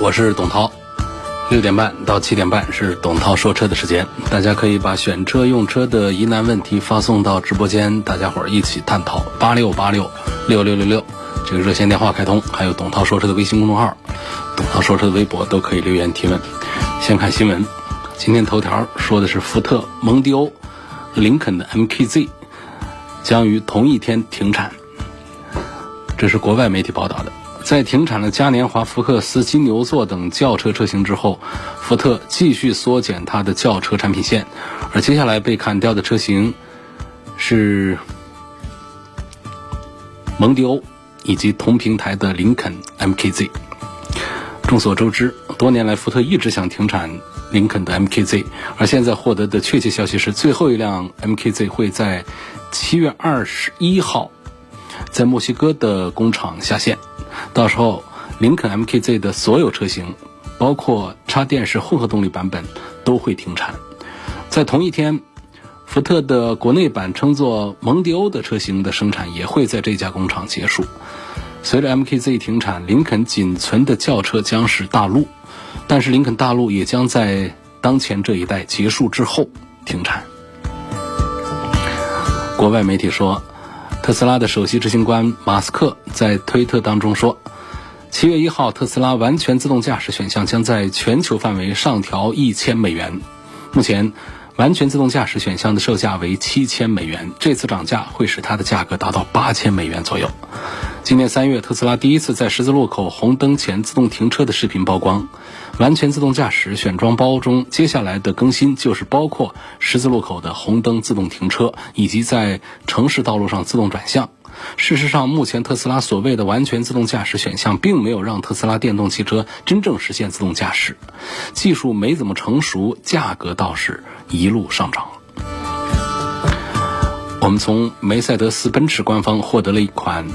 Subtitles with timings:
[0.00, 0.72] 我是董涛。
[1.50, 9.22] 六点半到七点半是董涛说车的时间，大家可以把选车用车的疑难问题发送到直播间，大家伙儿一起探讨。
[9.38, 10.10] 八六八六
[10.48, 11.04] 六六六六，
[11.46, 13.94] 这个热线电话开通，还有董涛说车的微信公众号，
[14.56, 16.40] 董涛说车的微博都可以留言提问。
[17.02, 17.66] 先看新闻，
[18.16, 20.50] 今天头条说的是福特蒙迪欧、
[21.12, 22.30] 林肯的 MKZ
[23.22, 24.72] 将于同一天停产，
[26.16, 27.30] 这是国外媒体报道的。
[27.70, 31.38] 在停产了嘉年华、福克斯、金牛座等轿车车型之后，
[31.80, 34.44] 福特继续缩减它的轿车产品线，
[34.92, 36.52] 而接下来被砍掉的车型
[37.36, 37.96] 是
[40.36, 40.82] 蒙迪欧
[41.22, 43.48] 以及同平台的林肯 MKZ。
[44.64, 47.20] 众所周知，多年来福特一直想停产
[47.52, 48.44] 林肯的 MKZ，
[48.78, 52.24] 而现在获得的确切消息是，最后一辆 MKZ 会在
[52.72, 54.32] 七月二十一号
[55.12, 56.98] 在墨西哥的工厂下线。
[57.52, 58.02] 到时候，
[58.38, 60.14] 林肯 MKZ 的所有车型，
[60.58, 62.64] 包括插电式混合动力版本，
[63.04, 63.74] 都会停产。
[64.48, 65.20] 在同一天，
[65.86, 70.84] 福特的国内版称作蒙迪欧的车型的生产也会在这家工厂结束。
[71.62, 75.26] 随着 MKZ 停产，林肯仅存的轿车将是大陆，
[75.86, 79.48] 但是林肯大陆也将在当前这一代结束之后
[79.84, 80.22] 停产。
[82.56, 83.42] 国外媒体说。
[84.10, 87.38] 特斯拉的首席执行官马斯克在推特当中说
[88.10, 93.20] ：“七月一号，特斯拉完全自动驾驶选项将在全球范围上调一千美元。
[93.70, 94.12] 目前，
[94.56, 100.28] 完全自动驾驶选项的售价为七千美元，这次涨价会使它的价格达到八千美元左右。”
[101.02, 105.28] 今年三月，特斯拉第一次在十字路口红灯前自动停车的视频曝光。
[105.78, 114.28] 完全自动驾驶选装包中，接下来的更新就是包括十字路口的红灯自动停车，以及在城市道路上自动转向。
[114.76, 120.96] 事实上，目前特斯拉所谓的完全自动驾驶选项，并没有让特斯拉电动汽车真正实现自动驾驶。
[121.54, 125.08] 技术没怎么成熟，价格倒是一路上涨。
[127.40, 130.28] 我们从梅赛德斯奔驰官方获得了一款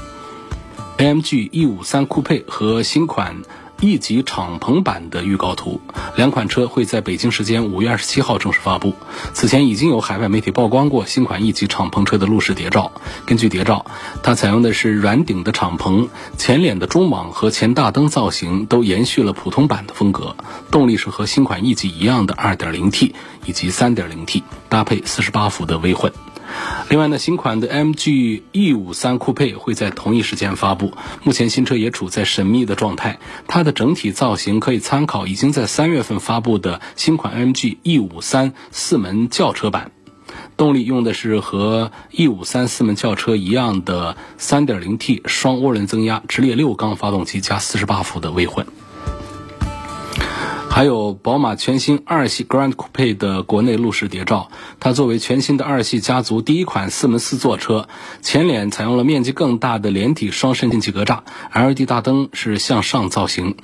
[0.98, 3.42] AMG E53 酷配和新款。
[3.82, 5.82] E 级敞篷版的预告图，
[6.16, 8.94] 两款车会在北京时间五月二十七号正式发布。
[9.34, 12.90] 此前已经有海外媒体曝光过新款 E 级敞篷车的路试谍照。
[13.26, 13.84] 根据谍照，
[14.22, 16.08] 它采用的是软顶的敞篷，
[16.38, 20.36] 前脸的中网和前大灯造型都延续了普通版的风格。
[20.70, 23.12] 动力是和新款 E 级一样的 2.0T
[23.44, 26.10] 以及 3.0T，搭配48伏的微混。
[26.88, 30.92] 另外呢，新款的 MG E53 酷配会在同一时间发布。
[31.22, 39.90] 目前新车也处在神秘的状态，它的整体造型可以参考已经在三月份发布的新款 MG E53 四门轿车版。
[40.56, 48.66] 动力用的是和 E53 四门轿车一样的 3.0T 双涡轮增压直列六缸发动机加48伏的微混。
[50.76, 57.88] 还有宝马全新二系 Grand Coupe 的国内路试谍照，它作为全新的二系家族第一款四门四座车，
[58.20, 61.20] 前脸采用了面积更大的连体双肾进气格栅
[61.54, 63.56] ，LED 大灯是向上造型，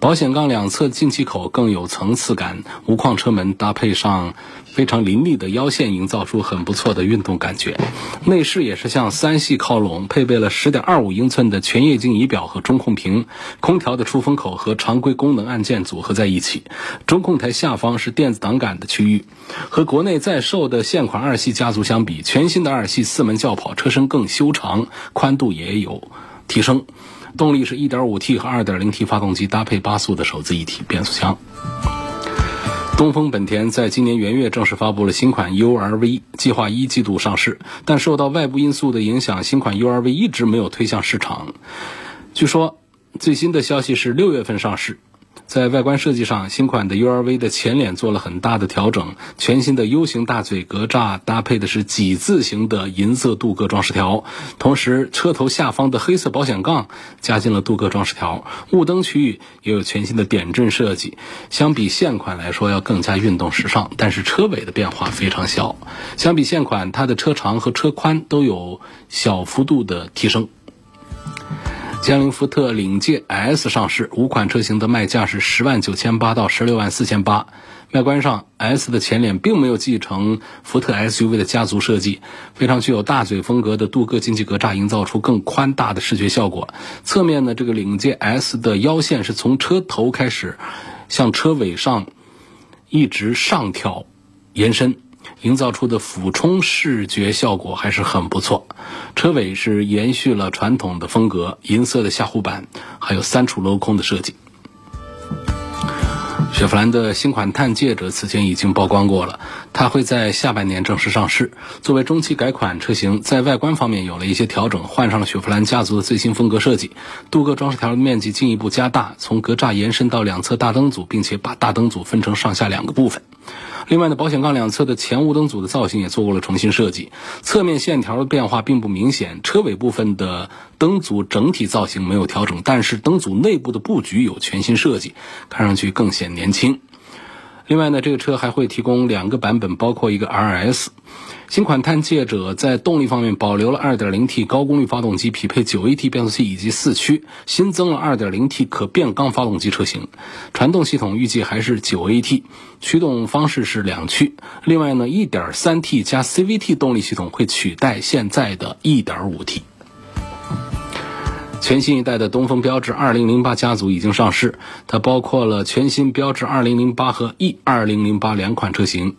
[0.00, 4.34] 保险杠两侧进气口更有层次感，无框车门搭配上。
[4.64, 7.78] 非常凌厉的腰线，营造出很不错的运动感觉。
[8.26, 13.24] 内饰也是向三系靠拢，配备了十点二五英寸的全液晶仪表和中控屏，
[13.60, 16.55] 空调的出风口和常规功能按键组合在一起。
[17.06, 19.24] 中控台下方是电子档杆的区域。
[19.68, 26.10] 和国内在售的现款二系家族相比，全新的二系四门轿跑车身更修长，宽度也有
[26.48, 26.84] 提升。
[27.36, 31.38] 动力是一点五 T 和二点零 T 发动机搭配八速的手自一体变速箱。
[32.96, 41.52] 东风本田在今年元月正式发布了新款 URV，计划一季度上市，但受到外部因素的影响，新款 URV 一直没有推向市场。
[42.32, 42.78] 据说
[43.20, 44.98] 最新的消息是六月份上市。
[45.56, 54.24] 在外观设计上，新款的 URV 的前脸做了很大的调整，全新的 U 型大嘴格栅搭配的是几字形的银色镀铬装饰条，
[54.58, 56.88] 同时车头下方的黑色保险杠
[57.22, 61.16] 加进了镀铬装饰条，雾灯区域也有全新的点阵设计，
[61.48, 65.76] 相比现款来说要更加运动时尚，但是车尾的变化非常小，
[66.18, 70.50] 相比现款，它的车长和车宽都有小幅度的提升。
[72.06, 77.48] 江铃福特领界 S 上市，五款车型的卖价是十万九千八到十六万四千八。
[77.90, 82.20] 外观上，S 的前脸并没有继承福特 SUV 的家族设计，
[82.54, 86.68] 非常具有大嘴风格的镀铬进气格栅，营造出更宽大的视觉效果。
[87.02, 90.58] 侧面呢，这个领界 S 的腰线是从车头开始，
[91.08, 92.06] 向车尾上
[92.88, 94.06] 一直上挑
[94.52, 94.98] 延伸。
[95.42, 98.66] 营造出的俯冲视觉效果还是很不错。
[99.14, 102.66] 车尾是延续了传统的风格，银色的下护板，
[102.98, 104.34] 还有三处镂空的设计。
[106.52, 109.40] 雪佛兰的新款探界者此前已经曝光过了，
[109.74, 111.52] 它会在下半年正式上市。
[111.82, 116.92] 作为中期改款车型，在外观方面有了一些调整，换上了雪佛兰家族的最新风格设计，
[117.30, 123.22] 镀铬装饰条的面积进一步加大，从格栅延伸到两侧大灯组，并且把大灯组分成上下两个部分。
[123.88, 127.12] 另外呢，保险杠两侧的前雾灯组的造型也做过了重新设计，
[127.42, 129.40] 侧面线条的变化并不明显。
[129.44, 135.14] 车尾部分的灯组整体造型没有调整，但是灯组内部的布局有全新设计，
[135.48, 136.80] 看上去更显年轻。
[137.66, 140.86] 另外呢，这个车还会提供两个版本，包括一个 RS。
[141.48, 150.08] 新款探界者在动力方面保留了 2.0T 高功率发动机，匹配 9AT 变速器以及四驱，新增了 2.0T 可变缸发动机车型。
[150.52, 152.42] 传动系统预计还是 9AT，
[152.80, 154.34] 驱动方式是两驱。
[154.64, 159.62] 另外呢，1.3T 加 CVT 动力系统会取代现在的 1.5T。
[161.60, 169.16] 全新一代的东风标致2008家族已经上市，它包括了全新标致2008和 E2008 两款车型。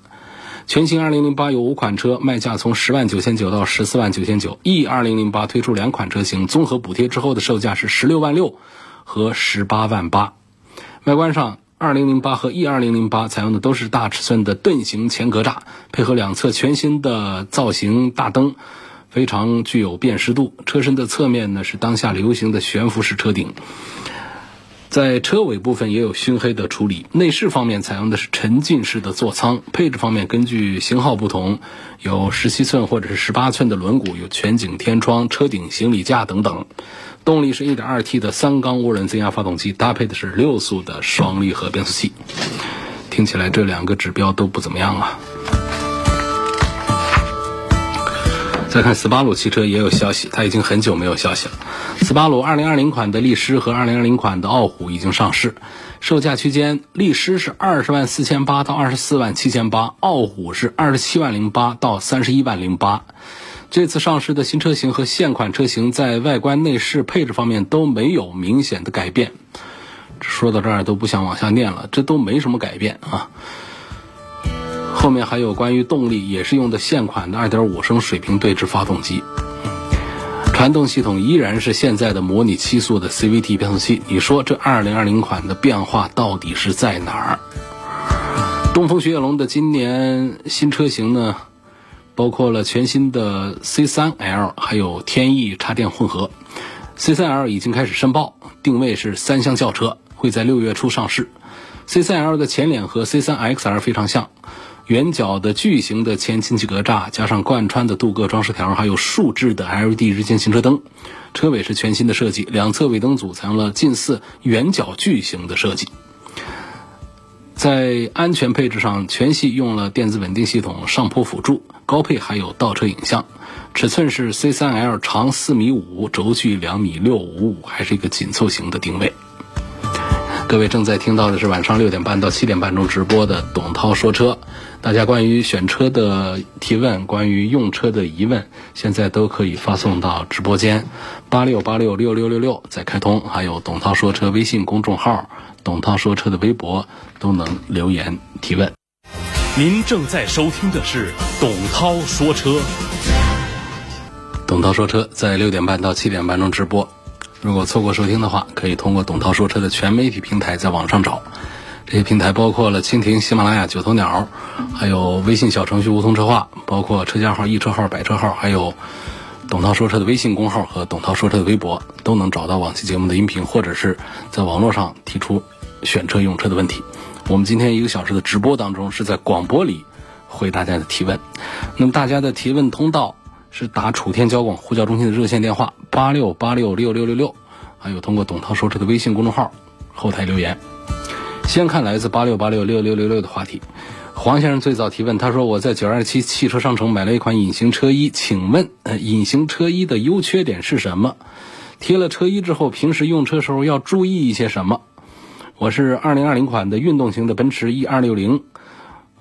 [0.65, 4.59] 全新2008有五款车，卖价从十万九千九到十四万九千九。
[4.63, 8.55] E 2008推出两款车型，综合补贴之后的售价是十六万六
[9.03, 10.33] 和十八万八。
[11.03, 15.57] 外观上，2008和 E 2008采用的都是大尺寸的盾形前格栅，
[15.91, 18.55] 配合两侧全新的造型大灯，
[19.09, 20.53] 非常具有辨识度。
[20.65, 23.53] 车身的侧面呢是当下流行的悬浮式车顶。
[24.89, 27.05] 在车尾部分也有熏黑的处理。
[27.11, 29.61] 内饰方面采用的是沉浸式的座舱。
[29.73, 31.59] 配置方面，根据型号不同，
[32.01, 36.65] 有十七寸或者是十八寸的轮毂，有全景天窗、车顶行李架等等。
[37.25, 42.13] 动力是一点二 T 的三缸涡轮增压发动机，搭配的是六速的双离合变速器。
[43.09, 45.19] 听起来这两个指标都不怎么样啊。
[48.69, 51.53] 再看斯巴鲁汽车也有消息，它已经很久没有消息了。
[52.01, 55.55] 斯巴鲁2020款的力狮和2020款的傲虎已经上市，
[55.99, 63.05] 售价区间，力狮是二十万四千八到二十四万七千八，傲虎是二十七万零八到三十一万零八。
[63.71, 69.31] 这次上市的新车型和现款车型在外观、内饰、配置方面都没有明显的改变。
[70.21, 73.29] 说到这儿都不想往下念了，这都没什么改变啊。
[74.99, 79.23] 后面还有关于动力，也是用的现款的2.5升水平对置发动机，
[80.53, 84.01] 传动系统依然是现在的模拟七速的 CVT 变速器。
[84.07, 87.39] 你说这2020款的变化到底是在哪儿？
[88.73, 91.35] 东风雪铁龙的今年新车型呢，
[92.15, 96.31] 包括了全新的 C3L，还有天翼插电混合。
[96.97, 101.29] C3L 已经开始申报，定位是三厢轿车，会在六月初上市。
[101.87, 104.29] C3L 的前脸和 C3XL 非常像。
[104.87, 110.81] 圆角的巨型的前进气格栅，加上贯穿的镀铬装饰条，还有竖置的 LED 日间行车灯。
[111.33, 115.89] 车尾是全新的设计，两侧尾灯组采用了近似圆角矩形的设计。
[117.53, 123.25] 在安全配置上，全系用了电子稳定系统、上坡辅助，高配还有倒车影像。
[123.73, 129.11] 尺寸是 C3L 长四米五，轴距两米六五五，还是一个紧凑型的定位。
[130.47, 134.37] 各位正在听到的是晚上六点半到七点半钟直播的董涛说车。
[134.81, 140.87] 大家关于选车的提问，关于用车的疑问，现在都可以发送到直播间
[141.29, 145.29] 八六八六六六六六再开通，还有董涛说车微信公众号、
[145.65, 146.87] 董涛说车的微博
[147.19, 148.71] 都能留言提问。
[149.57, 151.11] 您正在收听的是
[151.41, 152.61] 董涛说车。
[154.47, 156.87] 董涛说车在六点半到七点半钟直播。
[157.41, 161.21] 如果错过收听的话，可以通过董涛说车的全媒体平台在网上找。
[161.85, 164.27] 这些平台包括了蜻蜓、喜马拉雅、九头鸟，
[164.73, 168.73] 还有微信小程序梧桐车话，包括车架号、易车号、百车号，还有
[169.47, 173.97] 董涛说车的微信公号和董涛说车的微博，都能找到往期节目的音频，或者是
[174.31, 175.43] 在网络上提出
[175.83, 176.83] 选车用车的问题。
[177.29, 179.85] 我们今天一个小时的直播当中，是在广播里
[180.27, 181.19] 回大家的提问。
[181.77, 183.15] 那么大家的提问通道。
[183.59, 187.33] 是打楚天交广呼叫中心的热线电话八六八六六六六六，
[187.79, 189.51] 还有通过董涛说车的微信公众号
[189.95, 190.55] 后台留言。
[191.47, 193.59] 先看来自八六八六六六六六的话题，
[194.13, 201.15] 黄先生最早提问，他说我在九二七汽车商城买了一款隐形车衣，请问隐形车衣的优缺点是什么？
[201.79, 204.81] 贴了车衣之后，平时用车时候要注意一些什么？
[205.57, 208.43] 我是二零二零款的运动型的奔驰 E 二六零。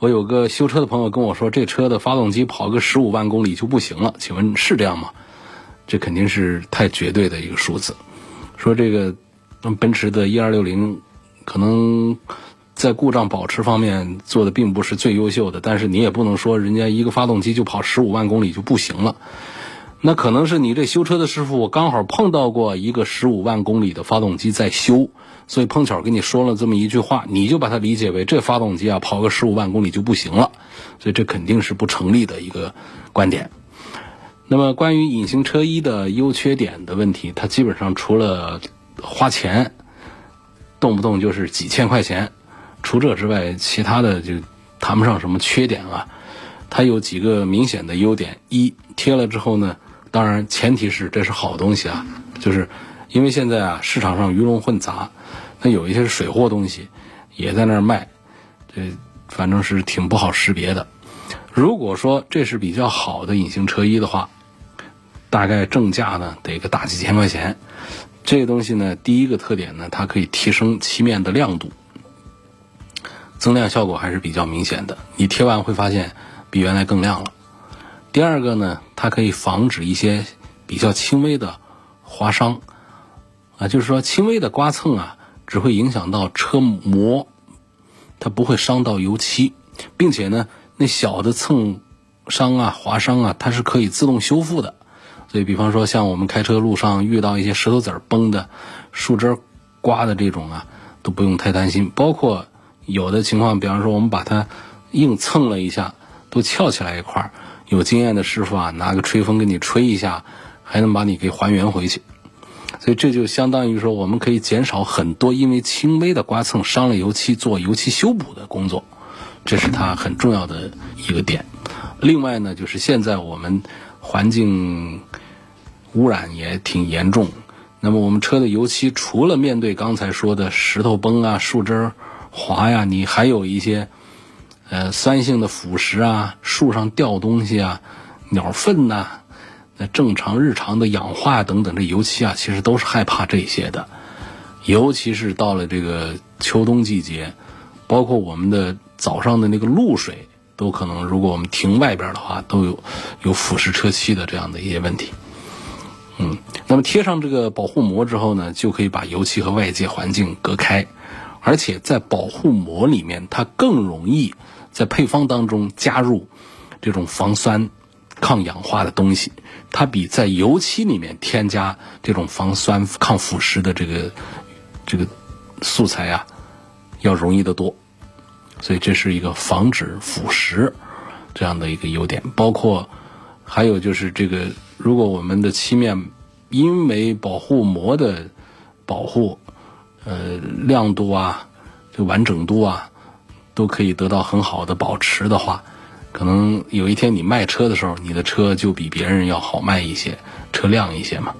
[0.06, 4.14] 我有个修车的朋友跟我说，这车的发动机跑个十五万公里就不行了。
[4.20, 5.10] 请问是这样吗？
[5.88, 7.96] 这肯定是太绝对的一个数字。
[8.56, 9.16] 说这个
[9.80, 11.00] 奔驰的 E 二六零
[11.44, 12.16] 可能
[12.76, 19.16] 在故障保持方面做的并不是最优秀的，但是你也不能说人家一个发动机就跑十五万公里就不行了。
[20.00, 25.10] 那可能是你这修车的师傅刚好碰到过一个十五万公里的发动机在修。
[25.48, 30.50] 所以碰巧跟你说了这么一句话，你就把它理解为这发动机啊跑个十五万公里就不行了，
[30.98, 32.74] 所以这肯定是不成立的一个
[33.12, 33.50] 观点。
[34.48, 38.60] 那么关于隐形车衣的优缺点的问题，它基本上除了
[39.00, 39.72] 花钱，
[40.80, 42.32] 动不动就是几千块钱，
[42.82, 44.34] 除这之外，其他的就
[44.80, 46.08] 谈不上什么缺点啊。
[46.68, 49.76] 它有几个明显的优点：一贴了之后呢，
[50.10, 52.04] 当然前提是这是好东西啊，
[52.40, 52.68] 就是
[53.08, 55.10] 因为现在啊市场上鱼龙混杂。
[55.70, 56.88] 有一些水货东西
[57.34, 58.08] 也在那儿卖，
[58.74, 58.92] 这
[59.28, 60.86] 反正是挺不好识别的。
[61.52, 64.28] 如果说这是比较好的隐形车衣的话，
[65.30, 67.56] 大概正价呢得个大几千块钱。
[68.24, 71.70] 这个东西呢，第一个特点呢，它可以提升漆面的亮度，
[73.38, 74.98] 增亮效果还是比较明显的。
[75.16, 76.12] 你贴完会发现
[76.50, 77.32] 比原来更亮了。
[78.12, 80.26] 第二个呢，它可以防止一些
[80.66, 81.60] 比较轻微的
[82.02, 82.60] 划伤，
[83.58, 85.16] 啊，就是说轻微的刮蹭啊。
[85.46, 87.28] 只会影响到车膜，
[88.18, 89.52] 它不会伤到油漆，
[89.96, 91.80] 并且呢，那小的蹭
[92.28, 94.74] 伤啊、划伤啊，它是可以自动修复的。
[95.28, 98.48] 所以，比方说像我们开车路上遇到一些石头子儿崩的、
[98.92, 99.36] 树枝
[99.80, 100.66] 刮的这种啊，
[101.02, 101.90] 都不用太担心。
[101.94, 102.46] 包括
[102.84, 104.46] 有的情况，比方说我们把它
[104.92, 105.94] 硬蹭了一下，
[106.30, 107.30] 都翘起来一块儿，
[107.68, 110.24] 有经验的师傅啊，拿个吹风给你吹一下，
[110.62, 112.02] 还能把你给还原回去。
[112.86, 118.84] 所以这就相当于说，我们可以减少很多因为轻微的刮蹭伤了油漆做油漆修补的工作，
[119.44, 121.46] 这是它很重要的一个点。
[121.98, 123.60] 另外呢，就是现在我们
[123.98, 125.00] 环境
[125.94, 127.30] 污染也挺严重，
[127.80, 131.90] 那么我们车的油漆除了面对刚才说的石头崩啊、树枝
[132.30, 133.88] 滑呀，你还有一些
[134.70, 137.80] 呃酸性的腐蚀啊、树上掉东西啊、
[138.28, 139.08] 鸟粪呐。
[139.78, 143.88] 那正常日常的氧化等等，这油漆啊，其实都是害怕这些的。
[144.64, 147.34] 尤其是到了这个秋冬季节，
[147.86, 152.82] 包括我们的早上的那个露水，都可能如果我们停外边的话，都有
[153.22, 155.10] 有腐蚀车漆的这样的一些问题。
[156.18, 160.86] 嗯，那么贴上这个保护膜之后呢，就可以把油漆和外界环境隔开，
[161.42, 164.34] 而且在保护膜里面，它更容易
[164.72, 166.26] 在配方当中加入
[166.80, 167.68] 这种防酸。
[168.18, 169.30] 抗氧化的东西，
[169.70, 174.10] 它比在油漆里面添加这种防酸、抗腐蚀的这个
[174.86, 175.06] 这个
[175.62, 176.26] 素材啊，
[177.00, 177.74] 要容易得多。
[178.60, 180.72] 所以这是一个防止腐蚀
[181.34, 182.22] 这样的一个优点。
[182.34, 182.88] 包括
[183.44, 184.46] 还有就是这个，
[184.78, 186.10] 如果我们的漆面
[186.48, 188.30] 因为保护膜的
[188.86, 189.38] 保护，
[190.04, 191.48] 呃，亮度啊、
[191.92, 192.90] 这完整度啊，
[193.52, 195.62] 都可以得到很好的保持的话。
[196.16, 200.16] 可能有一天你卖车的时候，你的车就比别人要好卖一些，
[200.50, 201.34] 车亮一些嘛，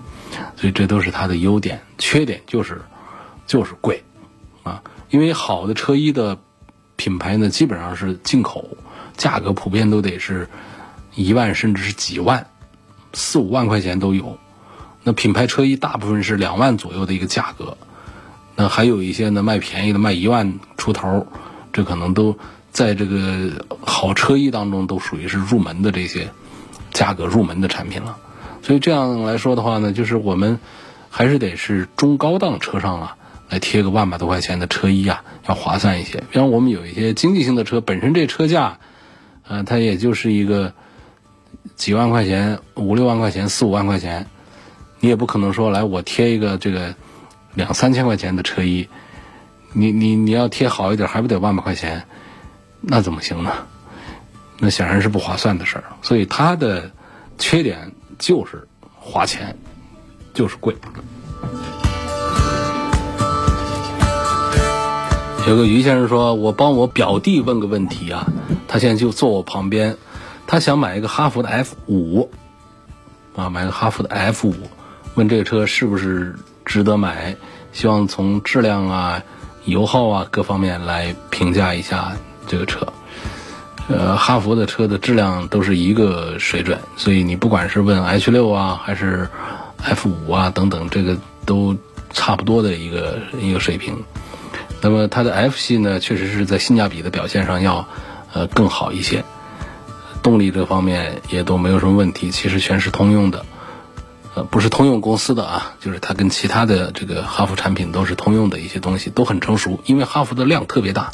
[0.55, 1.81] 所以这都是它的优点。
[1.97, 2.79] 缺点就是
[3.47, 4.05] 就是贵
[4.65, 6.37] 啊，因为好的车衣的
[6.97, 8.69] 品牌呢，基本上是进口，
[9.17, 10.47] 价格普遍都得是
[11.15, 12.47] 一万甚至是几万，
[13.15, 14.39] 四五万块钱都有。
[15.03, 17.75] 那品牌车衣大部分是两万左右的一个价格，
[18.55, 21.27] 那还有一些呢卖便宜的卖一万出头，
[21.73, 22.39] 这可能都。
[22.77, 26.29] 在这个好车衣当中，都属于是入门的这些
[26.93, 28.19] 价格入门的产品了。
[28.63, 30.61] 所以这样来说的话呢，就是我们
[31.09, 33.17] 还是得是中高档车上啊，
[33.49, 36.23] 来贴个万把多块钱的车衣啊，要划算一些。
[36.31, 38.79] 比方我们有一些经济性的车，本身这车价，
[39.49, 40.75] 呃，它也就是一个
[41.77, 44.27] 几万块钱、五六万块钱、四五万块钱，
[45.01, 46.95] 你也不可能说来我贴一个这个
[47.55, 48.87] 两三千块钱的车衣，
[49.73, 52.05] 你你你要贴好一点，还不得万把块钱？
[52.89, 53.53] 那怎么行呢？
[54.59, 55.85] 那显然是不划算的事儿。
[56.03, 56.93] 所以它的
[57.37, 59.59] 缺点就是花钱，
[60.33, 60.75] 就是贵。
[65.49, 68.27] 有个于先生说：“我帮我表弟问个问题啊，
[68.69, 69.97] 他现在就坐我旁边，
[70.47, 72.31] 他想买一个哈弗的 F 五
[73.35, 74.55] 啊，买个哈弗的 F 五，
[75.17, 77.37] 问这个车是不是值得买？
[77.73, 79.23] 希望从质量啊、
[79.65, 82.87] 油耗啊各方面来评价一下。”这个车，
[83.89, 89.29] 呃，哈弗的车的质量都是一个水准，所以你不管是问 H 六啊，还是
[89.83, 91.77] F 五啊等等，这个都
[92.13, 94.03] 差不多的一个一个水平。
[94.81, 97.89] 那么它的 F 系呢，确实是在性价比的表现上要
[98.33, 99.25] 呃更好一些，
[100.23, 103.45] 动力这方面也都没有什么问题，其实全是通用的。
[104.35, 109.81] 呃，不是通用公司的啊，就是它跟其他的这个哈弗产品都是通用的一些东西，都很成熟。
[109.87, 111.13] 因为哈弗的量特别大，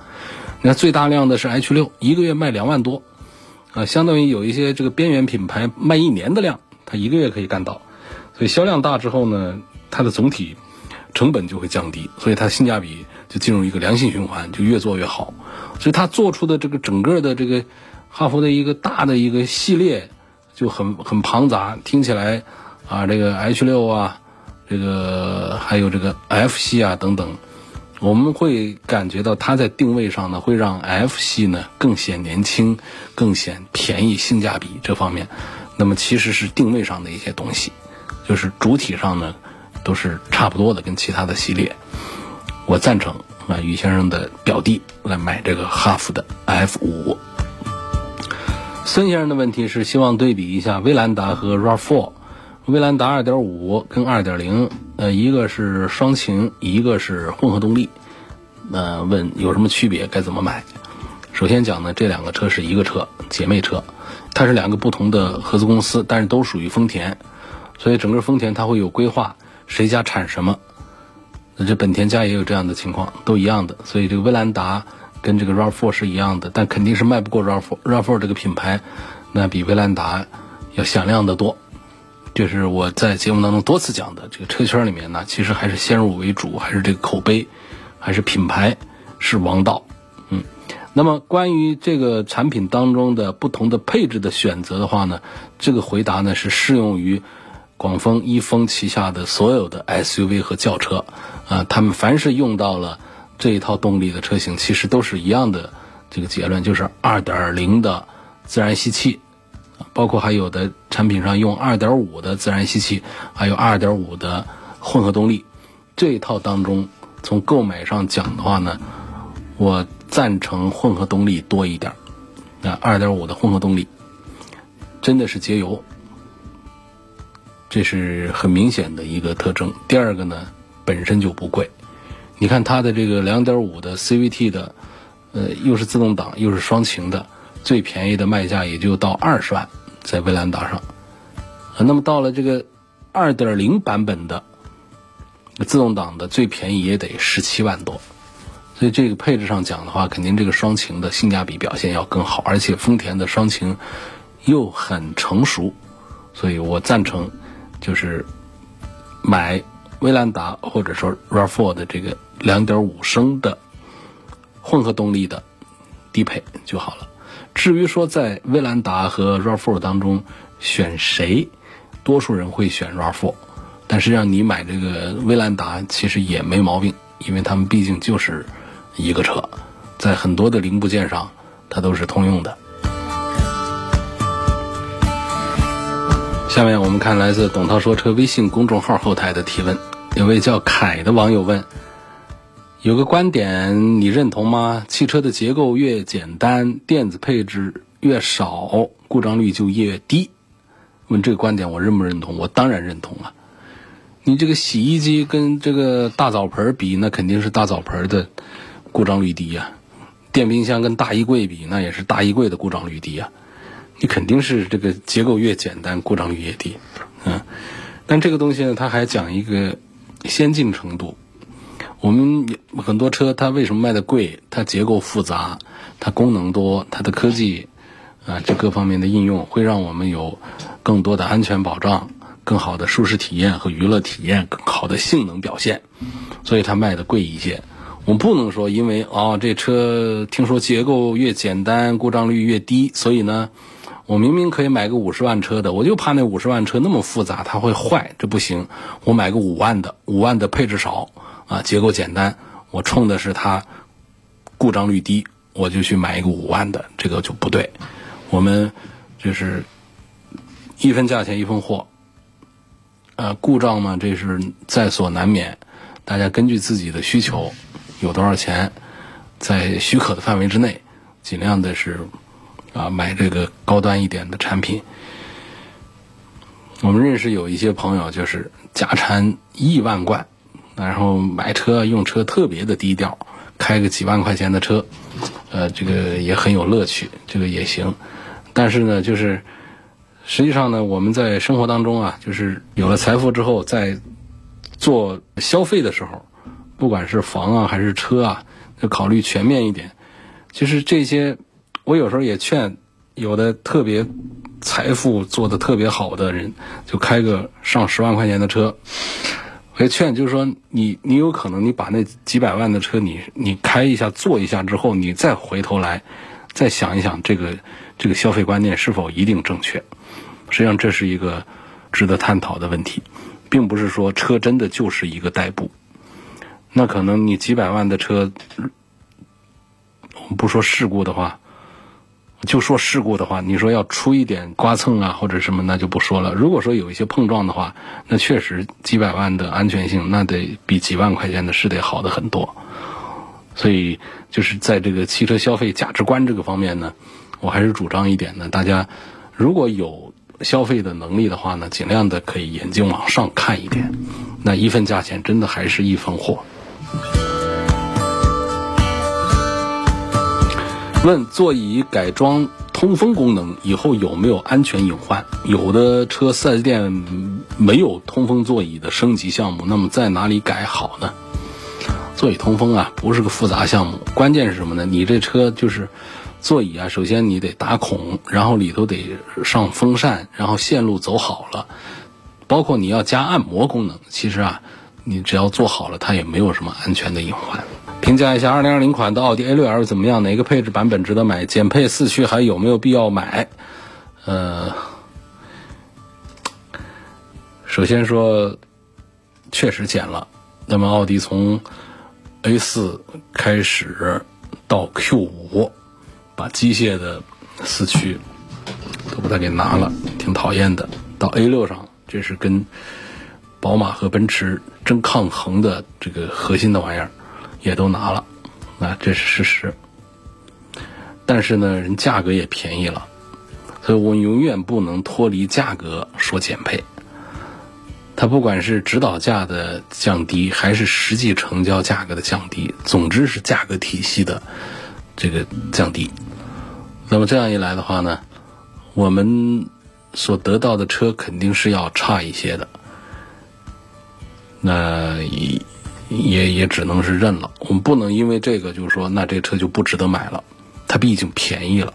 [0.64, 3.02] 你看最大量的是 H 六，一个月卖两万多，
[3.73, 7.83] 啊，相当于有一些这个边缘品牌卖一年的量，它一个月可以干到。
[8.38, 9.59] 所以销量大之后呢，
[9.90, 10.57] 它的总体
[11.14, 15.35] 成本就会降低，所以它性价比就进入一个良性循环，就越做越好。
[15.81, 17.64] 所以它做出的这个整个的这个
[18.09, 20.11] 哈弗的一个大的一个系列
[20.54, 22.45] 就很很庞杂，听起来。
[22.88, 24.21] 啊，这个 H 六啊，
[24.69, 27.37] 这个还有这个 F 系啊等等，
[28.02, 32.76] 我们会感觉到它在定位上呢，会让 F 系呢更显年轻，
[33.14, 35.28] 更显便宜，性价比这方面。
[35.76, 37.71] 那么其实是定位上的一些东西，
[38.28, 39.37] 就是主体上呢
[39.85, 41.76] 都是差不多的，跟其他的系列。
[42.66, 43.14] 我赞成
[43.47, 47.16] 啊，于先生的表弟来买这个哈弗的 F 五。
[48.85, 52.12] 孙先生的问题是希望对比一下威兰达和 RAV4。
[52.66, 54.71] 威兰达2.5跟2.0，
[55.02, 57.88] 呃，一个是双擎，一个是混合动力，
[58.71, 60.62] 呃，问有什么区别，该怎么买？
[61.32, 63.82] 首先讲呢，这两个车是一个车，姐妹车，
[64.32, 67.18] 它是两个不同的合资公司，但是都属于丰田，
[67.78, 69.35] 所以整个丰田它会有规划，
[69.66, 70.61] 谁家产什么，
[71.56, 74.85] 那这本田家也有这样的情况，都一样的，所以这个威兰达
[75.21, 78.80] 跟这个 RAV4 是一样的，但肯定是卖不过 RAV4，RAV4 这个品牌，
[79.32, 80.26] 那比威兰达
[80.76, 81.59] 要响亮的多。
[82.34, 87.46] 就是我在节目当中多次讲的，这个车圈里面呢，其实还是先入为主，还是这个口碑，
[87.98, 88.78] 还是品牌
[89.18, 89.84] 是王道。
[90.30, 90.42] 嗯，
[90.94, 95.20] 那么关于这个产品当中的不同的配置的选择的话呢，
[95.58, 97.20] 这个回答呢是适用于
[97.76, 101.04] 广丰一丰旗下的所有的 SUV 和轿车
[101.48, 102.98] 啊，他们凡是用到了
[103.38, 105.72] 这一套动力的车型，其实都是一样的
[106.08, 108.06] 这个结论，就是2.0的
[108.45, 109.21] 自然吸气。
[109.92, 113.02] 包括还有的产品上用2.5的自然吸气，
[113.34, 114.47] 还有2.5的
[114.80, 115.45] 混合动力，
[115.97, 116.88] 这一套当中，
[117.23, 118.80] 从购买上讲的话呢，
[119.56, 121.92] 我赞成混合动力多一点。
[122.60, 123.88] 那2.5的混合动力
[125.00, 125.82] 真的是节油，
[127.68, 129.73] 这是很明显的一个特征。
[129.88, 130.47] 第二个呢，
[130.84, 131.71] 本身就不贵。
[132.38, 134.75] 你看它的这个2.5的 CVT 的，
[135.32, 137.26] 呃，又是自动挡又是双擎的，
[137.64, 139.68] 最便宜的卖价也就到二十万。
[140.04, 140.82] 在威兰达上，
[141.78, 142.64] 那么到了这个
[143.12, 144.42] 二点零版本的
[145.64, 148.00] 自动挡的最便宜也得十七万多，
[148.75, 153.76] 所以这个配置上讲的话，肯定这个双擎的性价比表现要更好，而且丰田的双擎
[154.44, 155.72] 又很成熟，
[156.34, 157.30] 所以我赞成
[157.80, 158.26] 就是
[159.22, 159.62] 买
[160.00, 163.56] 威兰达或者说 RAV4 的这个两点五升的
[164.60, 165.40] 混合动力的
[166.12, 167.06] 低配就好了。
[167.54, 170.25] 至于说在威兰达和 RAV4 当中
[170.58, 171.49] 选谁，
[172.02, 173.34] 多数人会选 RAV4，
[173.86, 178.45] 但是让你买这个威兰达其实也没毛病，因为他们毕竟就是
[178.97, 179.49] 一个车，
[179.99, 181.30] 在很多的零部件上
[181.69, 182.56] 它都是通用的。
[186.49, 189.78] 下面我们看来自董涛说车微信公众号后台的提问，
[190.17, 191.65] 有位叫凯的网友问。
[192.82, 194.84] 有个观点你认同吗？
[194.88, 200.30] 汽车的结构越简单，电子配置越少，故障率就越低。
[201.06, 202.38] 问这个观点我认不认同？
[202.38, 203.34] 我当然认同了。
[204.25, 208.28] 你这个洗衣机跟这个大澡盆比，那肯定是大澡盆的
[208.90, 209.71] 故障率低呀。
[210.32, 213.30] 电冰箱跟大衣柜比，那也是大衣柜的故障率低呀。
[214.00, 216.78] 你肯定是这个结构越简单，故障率越低。
[217.26, 217.42] 嗯，
[218.06, 219.78] 但这个东西呢，它还讲一个
[220.25, 221.16] 先进程度。
[222.02, 224.41] 我们很多车，它为什么卖的贵？
[224.50, 225.60] 它结构复杂，
[226.00, 227.69] 它功能多，它的科技
[228.26, 230.36] 啊，这各方面的应用会让我们有
[230.82, 232.10] 更多的安全保障、
[232.43, 235.82] 更好的舒适体验和娱乐体验、更好的性能表现，
[236.43, 237.62] 所以它卖的贵一些。
[238.04, 243.50] 我们不能说因为啊，这车听说结构越简单，故障率越低，所以呢，
[244.06, 248.67] 我明明可以买个五十万车的，我就怕那五十万车那么复杂，它会坏，这不行。
[249.04, 251.10] 我买个五万的，五万的配置少。
[251.52, 252.38] 啊，结构简单，
[252.71, 253.62] 我冲的是它
[254.56, 257.71] 故障率低，我就去买一个五万的，这个就不对。
[258.30, 258.73] 我们
[259.19, 259.62] 就是
[260.78, 261.86] 一分价钱一分货，
[263.17, 265.58] 呃，故障嘛，这是在所难免。
[266.06, 267.52] 大家根据自己的需求，
[268.00, 268.73] 有多少钱，
[269.38, 270.80] 在许可的范围之内，
[271.23, 272.00] 尽量的是
[272.73, 274.82] 啊买这个高端一点的产品。
[276.80, 280.26] 我们认识有一些朋友，就是家产亿万贯，
[280.76, 283.19] 然后买车用车特别的低调，
[283.58, 284.85] 开个几万块钱的车，
[285.50, 287.95] 呃，这个也很有乐趣，这个也行。
[288.52, 289.43] 但是呢，就是
[290.25, 293.99] 实际上呢，我们在生活当中啊，就是有了财富之后，在
[294.76, 296.26] 做消费的时候，
[296.76, 298.45] 不管是房啊还是车啊，
[298.80, 299.93] 就考虑全面一点。
[300.52, 301.39] 其实这些，
[301.85, 302.76] 我有时候也劝
[303.15, 304.06] 有的特别。
[304.65, 306.54] 财富做的特别好的人，
[306.87, 308.76] 就开个上十万块钱的车。
[309.82, 316.04] 我劝就是说，你你有可能你把那几百万的车，你你开一下坐一下之后，你再回头来，
[316.52, 317.58] 再想一想这个
[317.99, 319.82] 这个消费观念是否一定正确。
[320.50, 321.45] 实际上这是一个
[321.90, 323.02] 值得探讨的问题，
[323.50, 325.68] 并不是说车真的就是一个代步。
[326.73, 328.30] 那可能你几百万的车，
[330.14, 331.40] 我们不说事故的话。
[332.47, 336.35] 就说事故的话，你说要出一点刮蹭啊或者什么，那就不说了。
[336.35, 337.75] 如果说有一些碰撞的话，
[338.09, 342.57] 那确实几百万的安全性，那得比几万块钱的是得好的很多。
[343.55, 344.00] 所以
[344.31, 346.93] 就是在这个汽车消费价值观这个方面呢，
[347.41, 348.89] 我还是主张一点呢，大家
[349.37, 353.93] 如果有消费的能力的话呢，尽量的可以眼睛往上看一点。
[354.43, 356.43] 那一份价钱真的还是一分货。
[361.04, 365.25] 问座椅改装通风功能以后有没有安全隐患？
[365.45, 367.04] 有的车 4S 店
[367.56, 371.12] 没有通风座椅的升级项目，那么在哪里改好呢？
[372.15, 374.86] 座椅通风啊，不是个复杂项目，关键是什么呢？
[374.86, 375.88] 你这车就是
[376.41, 381.67] 座椅啊，首先你得打孔，然后里头得上风扇，然后线路走好了，
[382.47, 384.60] 包括你要加按摩功能，其实啊，
[385.02, 387.65] 你只要做好了，它也没有什么安全的隐患。
[388.02, 390.25] 评价一下2020款的奥迪 A6L 怎么样？
[390.25, 391.47] 哪个配置版本值得买？
[391.47, 393.49] 减配四驱还有没有必要买？
[394.25, 394.75] 呃，
[397.65, 398.56] 首先说，
[399.52, 400.26] 确实减了。
[400.67, 401.60] 那么奥迪从
[402.43, 402.99] A4
[403.32, 404.21] 开始
[404.67, 405.71] 到 Q5，
[406.34, 407.23] 把机械的
[407.62, 408.19] 四驱
[409.12, 410.88] 都把它给拿了，挺讨厌的。
[411.21, 412.67] 到 A6 上，这是跟
[413.60, 417.08] 宝马和奔驰争抗衡的这个核心的玩意儿。
[417.62, 418.25] 也都拿了，
[418.80, 419.75] 啊，这是事实。
[421.25, 423.06] 但是呢，人价格也便宜了，
[423.82, 426.82] 所以我永远不能脱离价格说减配。
[428.16, 434.42] 它不管是指导价的降低，还是实际成交价格的降低，总之是价格体系的
[435.16, 436.10] 这个降低。
[437.08, 438.20] 那么这样一来的话呢，
[438.94, 439.68] 我们
[440.12, 442.68] 所得到的车肯定是要差一些的。
[444.60, 445.18] 那。
[446.12, 450.44] 也也只能是认了，我们不能因为这个就是说，那这车就不值得买了，
[450.86, 451.94] 它毕竟便宜了。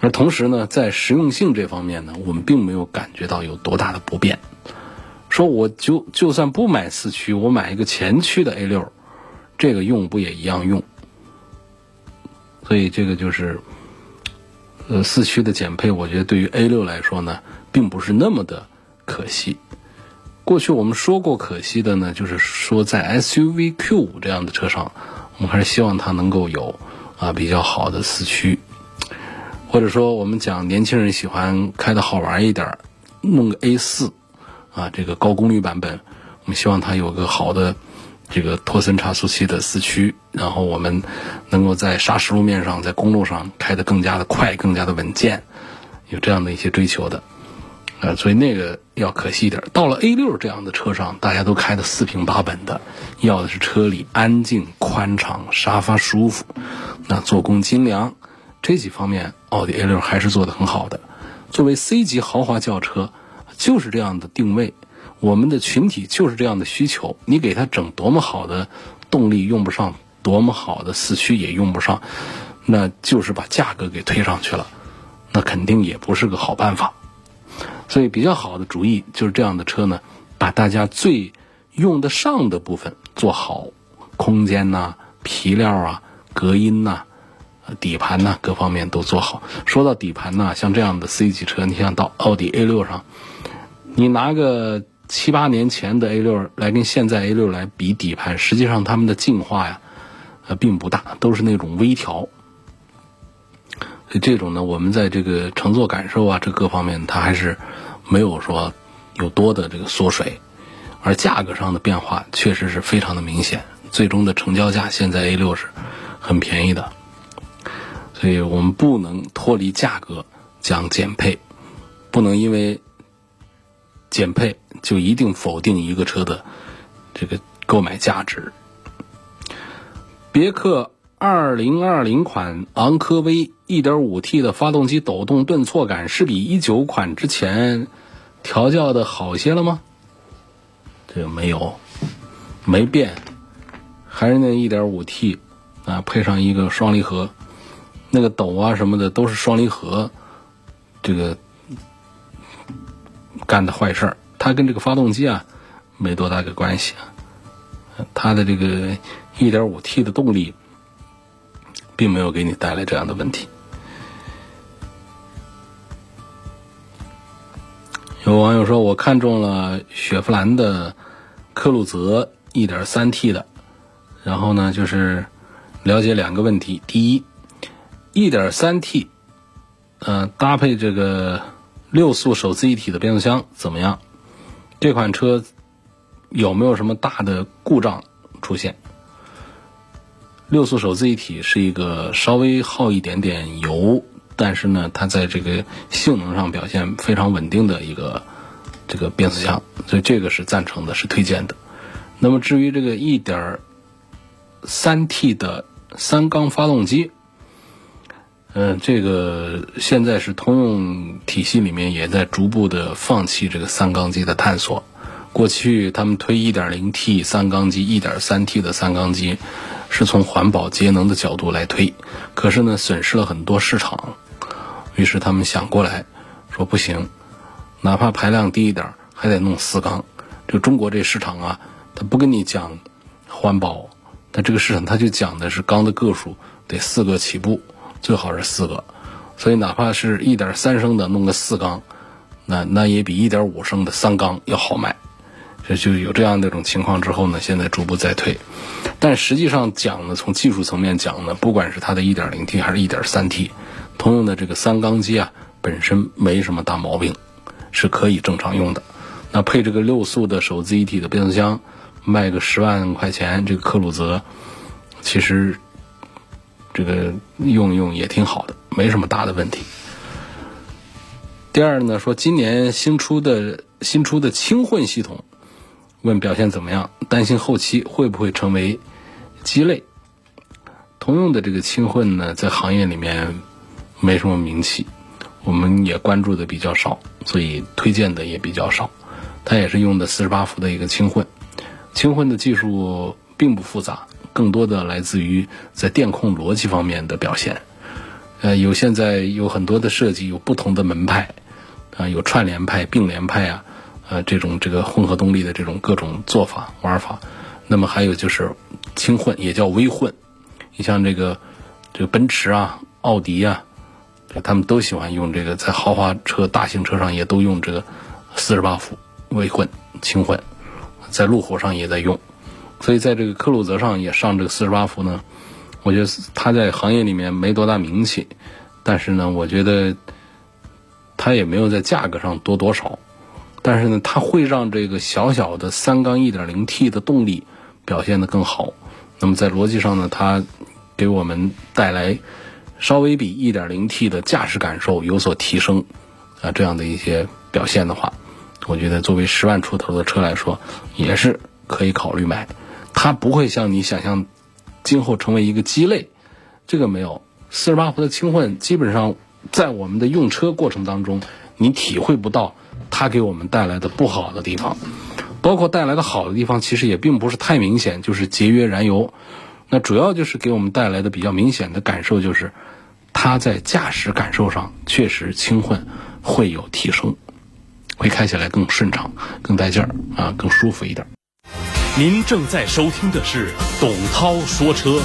[0.00, 4.38] 而同时呢，在实用性这方面呢，我们并没有感觉到有多大的不便。
[5.28, 8.90] 说我就就算不买四驱，我买一个前驱的 A 六，
[9.58, 10.82] 这个用不也一样用？
[12.66, 13.60] 所以这个就是，
[14.88, 18.66] 呃，四驱的减配，我觉得对于 A 六来说呢，并不是那么的
[19.04, 19.56] 可惜。
[20.44, 24.90] 过去我们说过，可惜的呢，就是说在 SUV Q5 这样的车上，
[25.36, 26.74] 我们还是希望它能够有
[27.18, 28.58] 啊比较好的四驱，
[29.68, 32.78] 或者说我们讲年轻人喜欢开的好玩一点，
[33.20, 34.10] 弄个 A4
[34.74, 36.00] 啊这个高功率版本，
[36.44, 37.76] 我们希望它有个好的
[38.28, 41.00] 这个托森差速器的四驱，然后我们
[41.48, 45.44] 能够在砂石路面上，在公路上开得更加的快，更加的稳健，
[46.08, 47.22] 有这样的一些追求的。
[48.00, 49.62] 呃，所以那个要可惜一点。
[49.72, 52.80] 到了 A 六这样的车上，大家都开的四平八稳的，
[53.20, 56.44] 要的是车里安静、宽敞、沙发舒服，
[57.08, 58.14] 那做工精良，
[58.62, 61.00] 这几方面奥迪 A 六还是做的很好的。
[61.50, 63.12] 作为 C 级豪华轿车，
[63.58, 64.72] 就是这样的定位，
[65.20, 67.18] 我们的群体就是这样的需求。
[67.26, 68.68] 你给它整多么好的
[69.10, 72.00] 动力用不上，多么好的四驱也用不上，
[72.64, 74.66] 那就是把价格给推上去了，
[75.32, 76.94] 那肯定也不是个好办法。
[77.90, 80.00] 所以比较好的主意就是这样的车呢，
[80.38, 81.32] 把大家最
[81.72, 83.66] 用得上的部分做好，
[84.16, 87.02] 空间呐、皮料啊、隔音呐、
[87.80, 89.42] 底盘呐各方面都做好。
[89.66, 93.04] 说到底盘呐，像这样的 C 级车，你像到奥迪 A 六上，
[93.96, 99.80] 你拿个七八年前的 A 六来跟现在 A 六来比底盘，实际上它们的进化呀，
[100.46, 102.28] 呃并不大，都是那种微调。
[104.10, 107.56] 所以这种呢，我们在这个乘坐感受啊，这各方面它还是
[108.08, 108.74] 没有说
[109.14, 110.40] 有多的这个缩水，
[111.00, 113.64] 而价格上的变化确实是非常的明显。
[113.92, 115.68] 最终的成交价现在 A 六是
[116.18, 116.92] 很便宜的，
[118.12, 120.26] 所以我们不能脱离价格
[120.60, 121.38] 讲减配，
[122.10, 122.80] 不能因为
[124.10, 126.44] 减配就一定否定一个车的
[127.14, 128.52] 这个购买价值。
[130.32, 130.90] 别克
[131.22, 137.88] 二零二零款昂科威一点五 T 的发动机抖动顿挫感是比一九款之前
[138.42, 139.82] 调教的好些了吗？
[141.08, 141.74] 这个没有，
[142.64, 143.16] 没变，
[144.08, 145.38] 还是那一点五 T
[145.84, 147.28] 啊，配上一个双离合，
[148.08, 150.10] 那个抖啊什么的都是双离合，
[151.02, 151.36] 这个
[153.46, 155.44] 干的坏事儿，它跟这个发动机啊
[155.98, 156.94] 没多大个关系
[157.98, 158.96] 啊，它的这个
[159.38, 160.54] 一点五 T 的动力
[162.00, 163.46] 并没有给你带来这样的问题。
[168.24, 170.96] 有网友说：“我看中了雪佛兰的
[171.52, 173.44] 科鲁泽 1.3T 的，
[174.24, 175.26] 然后呢，就是
[175.82, 176.80] 了解两个问题。
[176.86, 177.22] 第一
[178.14, 179.08] ，1.3T，
[179.98, 181.42] 呃，搭配这个
[181.90, 183.98] 六速手自一体的变速箱怎么样？
[184.80, 185.44] 这款车
[186.30, 188.02] 有没有什么大的故障
[188.40, 188.78] 出现？
[190.50, 194.04] 六速手自一体是一个稍微耗一点点油。”
[194.36, 198.22] 但是呢，它在这个性能上表现非常稳定的一个
[198.88, 201.54] 这个变速箱，所以这个是赞成的，是推荐的。
[202.18, 203.58] 那么至于这个一点
[204.64, 207.10] 三 T 的三缸发动机，
[208.54, 214.84] 嗯，这个现在是通用体系里面也在逐步的放弃这个三缸机的探索。
[215.34, 219.36] 过去他们推一点零 T 三缸机、一点三 T 的三缸机，
[219.90, 221.92] 是从环保节能的角度来推，
[222.34, 224.14] 可是呢，损失了很多市场。
[224.94, 226.06] 于是他们想过来，
[226.50, 227.10] 说不行，
[227.82, 230.04] 哪怕排量低一点，还得弄四缸。
[230.48, 231.60] 就中国这市场啊，
[231.94, 232.78] 他不跟你讲
[233.28, 233.90] 环保，
[234.32, 237.60] 他这个市场他就讲的是缸的个数得四个起步，
[238.00, 238.84] 最好是四个。
[239.36, 241.82] 所以哪怕是一点三升的弄个四缸，
[242.46, 244.96] 那那也比一点五升的三缸要好卖。
[245.76, 248.38] 就有这样的一种情况之后呢，现在逐步在退。
[248.98, 253.50] 但实际上讲呢，从技术层面讲呢，不管是它的一点零 T 还是一点三 T。
[253.98, 257.14] 通用的这个三缸机啊，本身没什么大毛病，
[257.70, 258.82] 是可以正常用的。
[259.30, 261.60] 那配这个六速的手自一体的变速箱，
[262.04, 264.22] 卖个十万块钱，这个科鲁泽
[265.02, 265.58] 其实
[266.72, 269.60] 这个用用也挺好的，没什么大的问题。
[271.52, 275.24] 第二呢，说今年新出的新出的轻混系统，
[276.02, 276.90] 问表现怎么样？
[277.08, 278.80] 担心后期会不会成为
[279.42, 279.84] 鸡肋？
[280.98, 283.40] 通用的这个轻混呢，在行业里面。
[284.02, 284.86] 没什么名气，
[285.44, 288.88] 我们也关注的比较少，所以推荐的也比较少。
[289.44, 291.26] 它也是用的四十八伏的一个轻混，
[291.92, 297.60] 轻混的技术并不复杂，更多的来自于在电控逻辑方面的表现。
[298.40, 301.34] 呃，有现在有很多的设计，有不同的门派，
[301.98, 303.64] 啊，有串联派、并联派啊，
[304.10, 307.18] 呃，这种这个混合动力的这种各种做法玩法。
[307.66, 308.52] 那么还有就是
[308.94, 310.12] 轻混，也叫微混。
[310.76, 311.38] 你像这个
[311.94, 313.64] 这个奔驰啊、奥迪啊。
[314.44, 317.82] 他们都喜欢用这个，在豪华车、大型车上也都用这个
[318.36, 318.96] 四十八伏
[319.30, 319.68] 微混、
[320.02, 320.40] 轻混，
[321.10, 322.20] 在路虎上也在用，
[322.78, 325.24] 所以在这个科鲁泽上也上这个四十八伏呢。
[325.82, 328.28] 我觉得它在行业里面没多大名气，
[328.84, 329.96] 但是呢，我觉得
[331.16, 333.00] 它也没有在价格上多多少，
[333.62, 337.44] 但是呢，它会让这个小小的三缸一点零 T 的动力
[337.84, 338.72] 表现得更好。
[339.18, 340.44] 那么在逻辑上呢，它
[340.96, 342.18] 给我们带来。
[342.78, 345.84] 稍微比 1.0T 的驾驶感受有所提升，
[346.40, 348.14] 啊，这样的一些表现的话，
[348.66, 350.58] 我觉得作为十万出头的车来说，
[350.96, 352.48] 也是可以考虑买。
[352.94, 354.24] 它不会像你想象，
[354.82, 356.08] 今后成为一个鸡肋，
[356.66, 357.20] 这个没有。
[357.50, 359.14] 四十八伏的轻混，基本上
[359.52, 361.20] 在我们的用车过程当中，
[361.58, 362.54] 你体会不到
[362.90, 364.76] 它给我们带来的不好的地方，
[365.40, 369.14] 包括带来的好的地方，其实也并不是太明显，就是节约燃油。
[369.68, 372.52] 那主要就是给我们带来的比较明显的感受就是。
[373.12, 375.84] 它在驾驶感受上确实轻混
[376.22, 377.16] 会有提升，
[377.96, 379.10] 会开起来更顺畅、
[379.42, 381.04] 更带劲儿啊，更舒服一点。
[381.98, 383.48] 您正在收听的是
[383.80, 385.02] 董涛说车。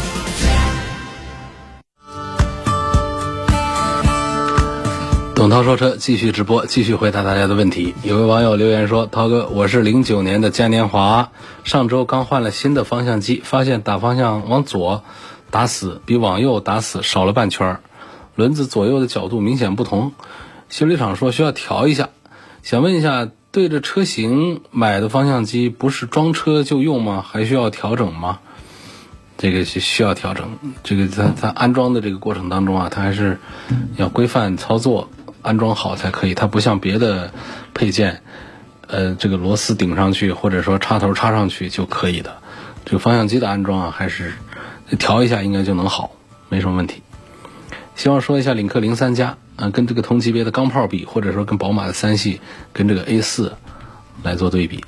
[5.35, 7.93] 董涛说车继续直播，继续回答大家的问题。
[8.03, 11.29] 有位网友留言说：“涛哥，我是零九年的嘉年华，
[11.65, 15.03] 上周刚换了新的方向机，发现打方向往左
[15.51, 17.81] 打死比往右打死少了半圈儿。”
[18.35, 20.13] 轮子左右的角度明显不同，
[20.69, 22.09] 修理厂说需要调一下。
[22.63, 27.21] 想问一下，对着车型买的方向机不是装车就用吗？
[27.27, 28.39] 还需要调整吗？
[29.37, 30.57] 这个是需要调整。
[30.83, 33.37] 这个在在安装的这个过程当中啊，它还是
[33.97, 35.09] 要规范操作，
[35.45, 36.33] 安装好才可以。
[36.33, 37.31] 它不像别的
[37.73, 38.21] 配件，
[38.87, 42.37] 呃这个螺丝顶上去，或者说插头插上去就可以的。
[42.83, 44.33] 这个方向机的安装啊，还是
[44.99, 46.11] 调一下应该就能好，
[46.49, 47.01] 没什么问题。
[47.95, 52.41] 希望说一下领克零三加啊，跟这个同级别的钢炮比，或者说跟宝马的三系
[52.73, 53.55] 跟这个 A 四
[54.21, 54.83] 来做对比。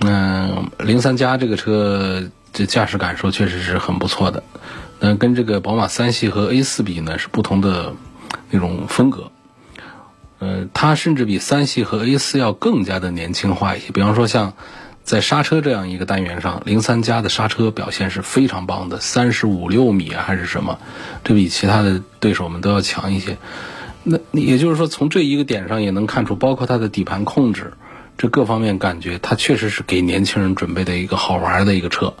[0.00, 4.42] 嗯，零三加这个车这驾驶感受确实是很不错的，
[5.00, 7.94] 但跟这个宝马三系和 A 四比呢是不同的
[8.50, 9.32] 那种风格。
[10.38, 13.90] 呃，它甚至比三系和 A 四要更加的年轻化一些。
[13.92, 14.54] 比方说像
[15.02, 20.78] 在刹车这样一个单元上，零三加的刹车表现是非常棒的，三十五六米啊还是什么，
[21.24, 23.38] 这比其他的对手们都要强一些。
[24.02, 27.72] 那也就是说，从这一个点上也能看出，包括它的底盘控制。
[28.18, 32.14] 这各方面感觉，它确实是给年轻人准备的一个好玩的一个车，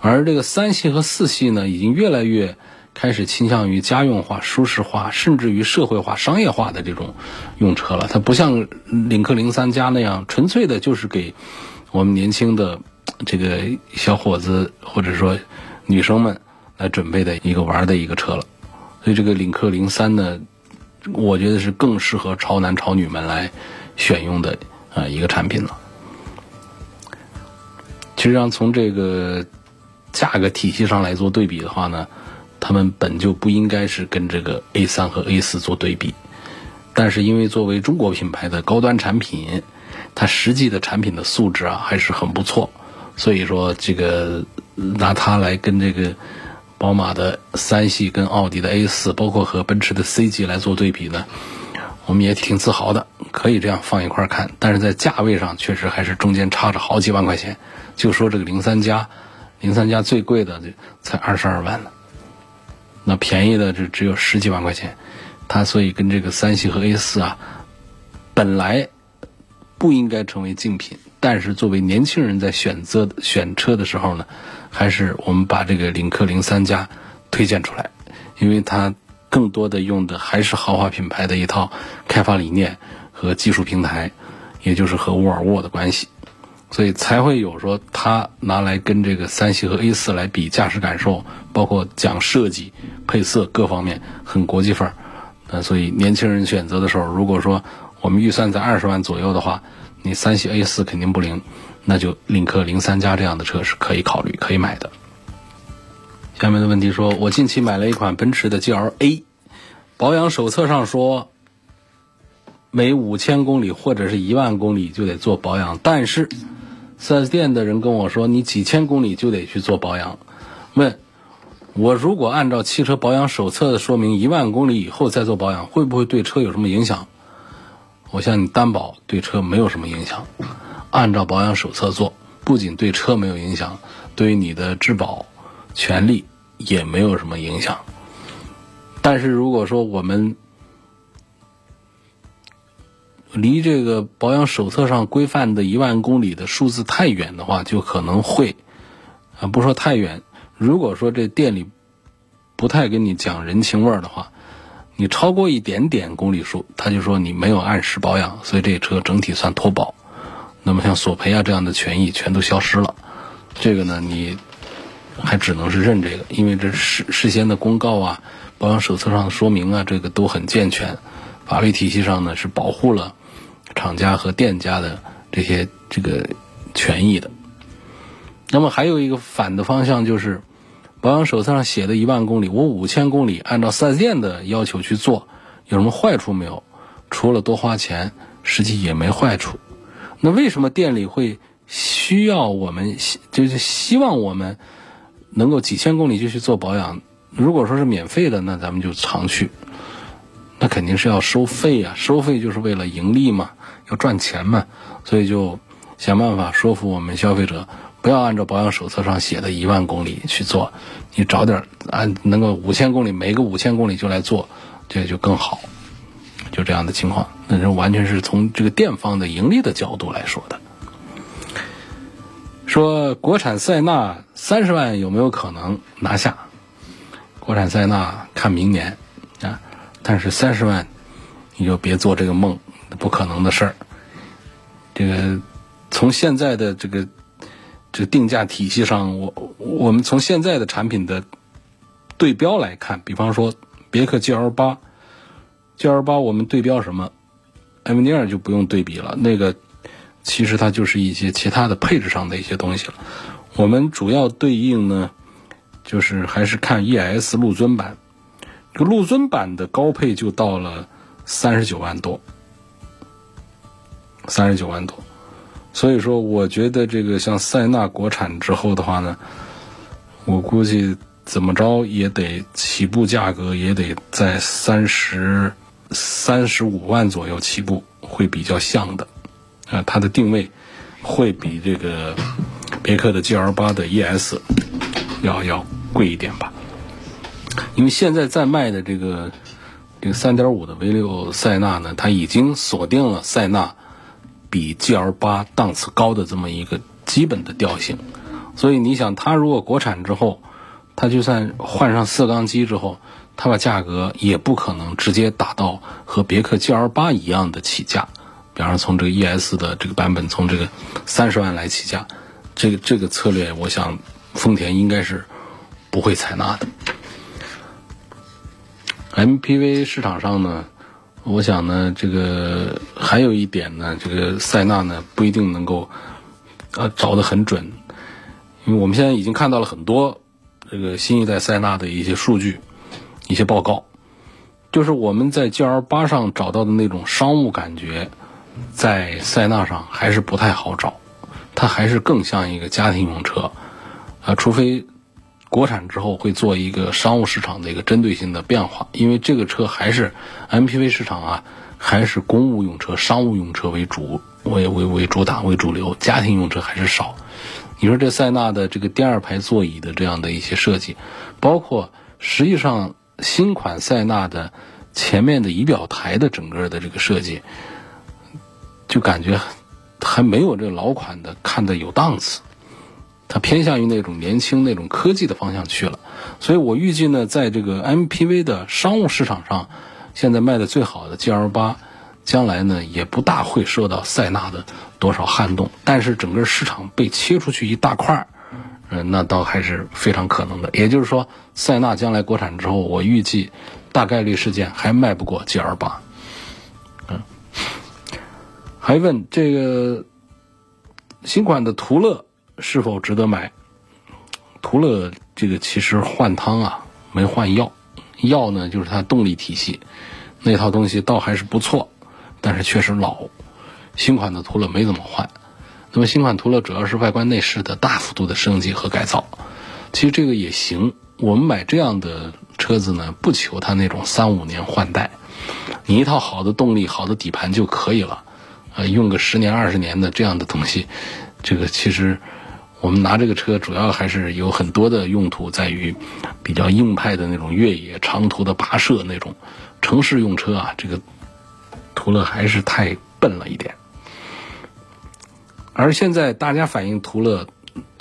[0.00, 2.56] 而这个三系和四系呢，已经越来越
[2.94, 7.14] 开始倾向于家用化、舒适化，甚至于社会化、商业化的这种
[7.58, 8.08] 用车了。
[8.10, 11.34] 它不像领克零三加那样，纯粹的就是给
[11.90, 12.80] 我们年轻的
[13.24, 13.62] 这个
[13.94, 15.38] 小伙子或者说
[15.86, 16.40] 女生们
[16.76, 18.44] 来准备的一个玩的一个车了。
[19.04, 20.40] 所以这个领克零三呢，
[21.12, 23.50] 我觉得是更适合潮男潮女们来
[23.96, 24.56] 选用的。
[24.94, 25.78] 啊，一个产品了。
[28.14, 29.42] 其实上，从这个
[30.12, 32.06] 价格体系上来做对比的话呢，
[32.62, 36.14] 他们本就不应该是跟这个 A 三和 A 四做对比。
[36.94, 39.62] 但是，因为作为中国品牌的高端产品，
[40.14, 42.70] 它实际的产品的素质啊还是很不错。
[43.16, 44.44] 所以说，这个
[44.76, 46.14] 拿它来跟这个
[46.78, 51.26] 宝马的三系、跟奥迪的 A 四，包括和奔驰的 C 级来做对比呢。
[52.06, 57.56] 我们也挺自豪的，可以这样放一块看，但是在价位上确实还是中间差着好几万块钱。
[57.96, 59.08] 就说这个零三加，
[59.60, 60.60] 零三加最贵的
[61.00, 61.90] 才二十二万呢，
[63.04, 64.96] 那便宜的就只有十几万块钱。
[65.48, 67.38] 它所以跟这个三系和 A 四啊，
[68.34, 68.88] 本来
[69.78, 74.26] 不应该成为竞品，但是作为年轻人在选择选车的时候呢，
[74.70, 76.88] 还是我们把这个领克零三加
[77.30, 77.90] 推荐出来，
[78.38, 78.94] 因为它。
[79.32, 81.72] 更多的用的还是豪华品牌的一套
[82.06, 82.76] 开发理念
[83.12, 84.10] 和技术平台，
[84.62, 86.06] 也就是和沃尔沃的关系，
[86.72, 92.72] 所以才会有说它拿来跟这个三系和 A 四来比驾驶感受，包括讲设计、
[93.06, 94.94] 配色各方面很国际范儿。
[95.50, 97.62] 那所以年轻人选择的时候，如果说
[98.00, 99.62] 我们预算在二十万左右的话，
[100.00, 101.42] 你三系 A 四肯定不灵，
[101.84, 104.90] 那就领克零三加这样的车是可以考虑、可以买的。
[106.40, 109.22] 下面的问题说，我近期买了一款奔驰的 GLA，
[109.98, 111.30] 保养手册上说，
[112.70, 116.30] 每五千公里或者是一万公里就得做保养，但是
[117.02, 120.20] 四 S 店的人跟我说，你几千公里就得去做保养。
[120.74, 121.00] 问
[121.74, 127.08] 我如果按照汽车保养手册的说明，一万公里以后再做保养，会不会对车有什么影响？
[128.12, 130.28] 我向你担保，对车没有什么影响。
[130.92, 132.12] 按照保养手册做，
[132.44, 133.80] 不仅对车没有影响，
[134.14, 135.26] 对于你的质保
[135.74, 136.24] 权利。
[136.58, 137.78] 也没有什么影响，
[139.00, 140.36] 但是如果说我们
[143.32, 148.56] 离这个保养手册上规范的一万公里的数字太远的话，就可能会
[149.40, 150.22] 啊，不说太远。
[150.56, 151.66] 如果说这店里
[152.56, 154.32] 不太跟你讲人情味儿的话，
[154.96, 159.94] 你超过一点点公里数，他就说你没有按时保养，所以这车整体算脱保。
[160.62, 162.94] 那么像索赔啊这样的权益全都消失了。
[163.54, 164.38] 这个呢，你。
[165.22, 168.22] 还只能是认这个，因为这事事先的公告啊，
[168.56, 170.98] 保养手册上的说明啊，这个都很健全，
[171.44, 173.14] 法律体系上呢是保护了
[173.74, 176.28] 厂家和店家的这些这个
[176.74, 177.30] 权益的。
[178.50, 180.42] 那么还有一个反的方向就是，
[181.00, 185.26] 保养手册上写的一万公里，我五千公里按照四 S 店的要求去做，
[185.66, 186.62] 有什么坏处没有？
[187.10, 189.58] 除了多花钱，实际也没坏处。
[190.20, 192.96] 那为什么店里会需要我们，
[193.30, 194.58] 就是希望我们？
[195.34, 199.48] 能够几千公里就去做保养，如果说是免费的，那咱们就常去。
[200.62, 203.50] 那肯定是要收费啊，收费就是为了盈利嘛，
[203.90, 204.66] 要赚钱嘛，
[205.02, 205.58] 所以就
[205.98, 207.66] 想办法说服我们消费者，
[208.00, 210.72] 不要按照保养手册上写的一万公里去做，
[211.16, 214.48] 你找点按能够五千公里，每个五千公里就来做，
[214.88, 215.58] 这就更好。
[216.52, 220.60] 就这样的情况，那这完全是从这个店方的盈利的角度来说的。
[222.66, 226.36] 说国产塞纳三十万有没有可能拿下？
[227.40, 228.96] 国产塞纳看明年
[229.40, 229.60] 啊，
[230.02, 230.86] 但是三十万
[231.56, 232.58] 你就别做这个梦，
[232.98, 233.74] 不可能的事儿。
[234.94, 235.40] 这个
[235.90, 237.06] 从现在的这个
[237.92, 241.24] 这个定价体系上，我我们从现在的产品的
[242.16, 243.54] 对标来看，比方说
[243.90, 244.78] 别克 GL 八
[245.78, 247.10] ，GL 八我们对标什么？
[247.84, 249.56] 艾米尼尔就不用对比了，那个
[250.22, 252.94] 其实它就是一些其他的配置上的一些东西了。
[253.56, 255.10] 我们主要对应呢，
[255.84, 257.96] 就是还是看 ES 陆尊版，
[258.72, 260.88] 这个陆尊版的高配就到了
[261.24, 262.20] 三十九万多，
[264.28, 264.98] 三十九万多。
[265.74, 269.16] 所以说，我觉得这个像塞纳国产之后的话呢，
[270.26, 275.52] 我估计怎么着也得起步价格也得在三十
[275.90, 279.06] 三十五万左右起步，会比较像的。
[279.70, 280.50] 啊，它的定位
[281.00, 282.14] 会比这个
[282.82, 284.34] 别克的 GL 八的 ES
[285.22, 286.52] 要要贵一点吧？
[287.74, 289.32] 因为现在在卖的这个
[290.00, 293.74] 这个三点五的 V 六塞纳呢，它已经锁定了塞纳。
[294.50, 297.96] 比 GL 八档次高的这么一个基本的调性，
[298.54, 300.42] 所以你想，它如果国产之后，
[300.94, 302.98] 它就算换上四缸机之后，
[303.38, 308.08] 它把价格也不可能直接打到和别克 GL 八一样的起价。
[308.52, 310.68] 比方说，从这个 ES 的这个版本，从这个
[311.06, 312.06] 三十万来起价，
[312.54, 313.98] 这个这个策略，我想
[314.34, 315.24] 丰田应该是
[315.90, 316.66] 不会采纳的。
[319.14, 320.64] MPV 市场上呢？
[321.24, 325.88] 我想呢，这个还有一点呢，这个塞纳呢不一定能够，
[326.76, 327.70] 呃，找得很准，
[328.64, 330.20] 因为我们现在已经看到了很多
[330.68, 332.58] 这个新一代塞纳的一些数据、
[333.28, 333.84] 一些报告，
[334.72, 338.10] 就是我们在 GL 八上找到的那种商务感觉，
[338.72, 340.94] 在塞纳上还是不太好找，
[341.54, 343.52] 它还是更像一个家庭用车，
[344.24, 344.86] 啊，除非。
[345.52, 350.14] 国产之后会做一个商务市场的一个针对性的变化，因为这个车还是
[350.50, 351.44] MPV 市场啊，
[351.76, 357.16] 还是公务用车、商务用车为主，为为为主打为主流，家庭用车还是少。
[357.78, 360.96] 你说这塞纳的这个第二排座椅的这样的一些设计，
[361.38, 364.54] 包括实际上新款塞纳的
[364.94, 367.42] 前面的仪表台的整个的这个设计，
[368.88, 369.38] 就感觉
[370.00, 372.40] 还没有这个老款的看的有档次。
[373.34, 375.98] 它偏向于那种年轻、那种科技的方向去了，
[376.38, 379.70] 所以我预计呢，在这个 MPV 的商务市场上，
[380.12, 381.78] 现在卖的最好的 GL 八，
[382.26, 384.66] 将来呢也不大会受到塞纳的
[384.98, 385.70] 多少撼动。
[385.82, 388.26] 但是整个市场被切出去一大块儿，
[388.90, 390.68] 嗯，那倒还是非常可能的。
[390.74, 393.50] 也就是说，塞纳将来国产之后，我预计
[393.92, 396.02] 大概率事件还卖不过 GL 八。
[397.08, 397.22] 嗯，
[398.78, 400.04] 还问这个
[401.24, 402.26] 新款的途乐。
[402.58, 403.52] 是否值得买？
[404.60, 407.72] 途乐这个其实换汤啊，没换药。
[408.20, 409.80] 药呢，就是它动力体系
[410.42, 411.88] 那套东西倒还是不错，
[412.40, 413.28] 但是确实老。
[413.96, 415.28] 新款的途乐没怎么换。
[415.92, 419.26] 那么新款途乐主要是外观内饰的大幅度的升级和改造。
[419.92, 420.94] 其实这个也行。
[421.18, 425.10] 我们买这样的车子呢，不求它那种三五年换代，
[425.86, 428.22] 你一套好的动力、好的底盘就可以了。
[428.76, 430.86] 呃，用个十年、二十年的这样的东西，
[431.42, 432.20] 这个其实。
[432.82, 435.94] 我们拿这个车主要还是有很多的用途，在于
[436.42, 439.36] 比较硬派的那种越野长途的跋涉那种
[439.80, 441.00] 城市用车啊，这个
[441.94, 443.76] 途乐还是太笨了一点。
[445.72, 447.46] 而现在大家反映途乐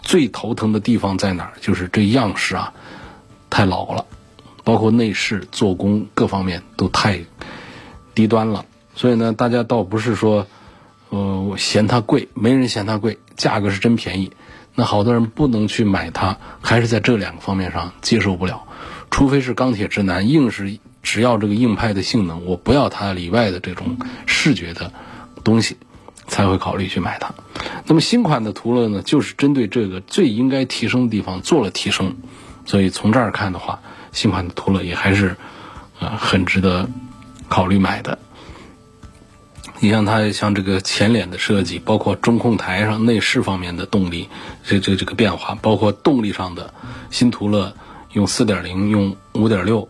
[0.01, 1.53] 最头疼的地方在哪儿？
[1.61, 2.73] 就是这样式啊
[3.51, 4.05] 太老了，
[4.63, 7.21] 包括内饰、做工各方面都太
[8.15, 8.65] 低端了。
[8.95, 10.47] 所以呢，大家倒不是说
[11.09, 14.31] 呃嫌它贵，没人嫌它贵，价格是真便宜。
[14.73, 18.63] 那好多人不能去买它，还是在这两个方面上接受不了，
[19.09, 24.93] 除非是钢铁直男，硬是只要这个硬派的性能，我不要它里外的这种视觉的
[25.43, 25.77] 东西，
[26.27, 27.33] 才会考虑去买它。
[27.85, 32.15] 那么新款的途乐呢，就是针对这个最应该提升的地方做了提升，
[32.65, 35.35] 所以从这儿看的话，新款的途乐也还是
[35.99, 36.89] 啊很值得
[37.49, 38.17] 考虑买的。
[39.83, 44.29] 你像它像这个前脸的设计，包括中控台上内饰方面的动力，
[44.63, 46.71] 这这这个变化，包括动力上的
[47.09, 47.73] 新途乐
[48.13, 49.89] 用四点零用五点六，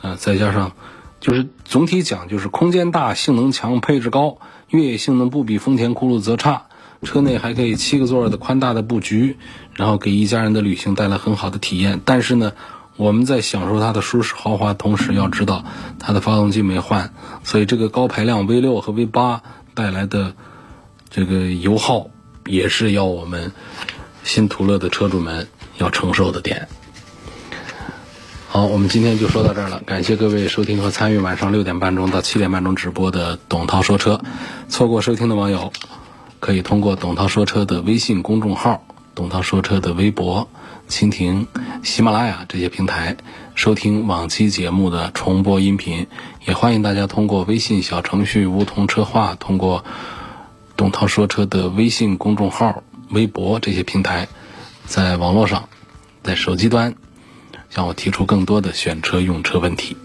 [0.00, 0.72] 呃，再加上
[1.20, 4.38] 就是总体讲就是空间大、性能强、配置高，
[4.70, 6.62] 越野性能不比丰田酷路泽差，
[7.02, 9.36] 车内还可以七个座的宽大的布局，
[9.74, 12.00] 然后给一家人的旅行带来很好的体验。
[12.04, 12.52] 但是呢。
[12.98, 15.64] 我们在享受它的舒适豪华同时，要知道
[16.00, 19.40] 它的发动机没换，所以这个高排量 V 六和 V 八
[19.72, 20.34] 带来的
[21.08, 22.10] 这个油耗
[22.44, 23.52] 也是要我们
[24.24, 25.46] 新途乐的车主们
[25.76, 26.66] 要承受的点。
[28.48, 34.20] 好，我们今天就说到这儿了，感谢各位收听和参与晚上六点半钟到七点半钟直播的董涛说车。
[34.68, 35.72] 错过收听的网友，
[36.40, 38.82] 可以通过董涛说车的微信公众号、
[39.14, 40.48] 董涛说车的微博。
[40.88, 41.46] 蜻蜓、
[41.82, 43.16] 喜马拉雅这些平台
[43.54, 46.06] 收听往期节目的重播音频，
[46.46, 49.84] 也欢迎大家通过微信小程序“梧桐车话”通过
[50.76, 54.28] 董涛说车的微信公众号、微博这些平台，
[54.86, 55.68] 在网络上，
[56.22, 56.94] 在手机端
[57.68, 59.96] 向我提出更多的选车用车问题。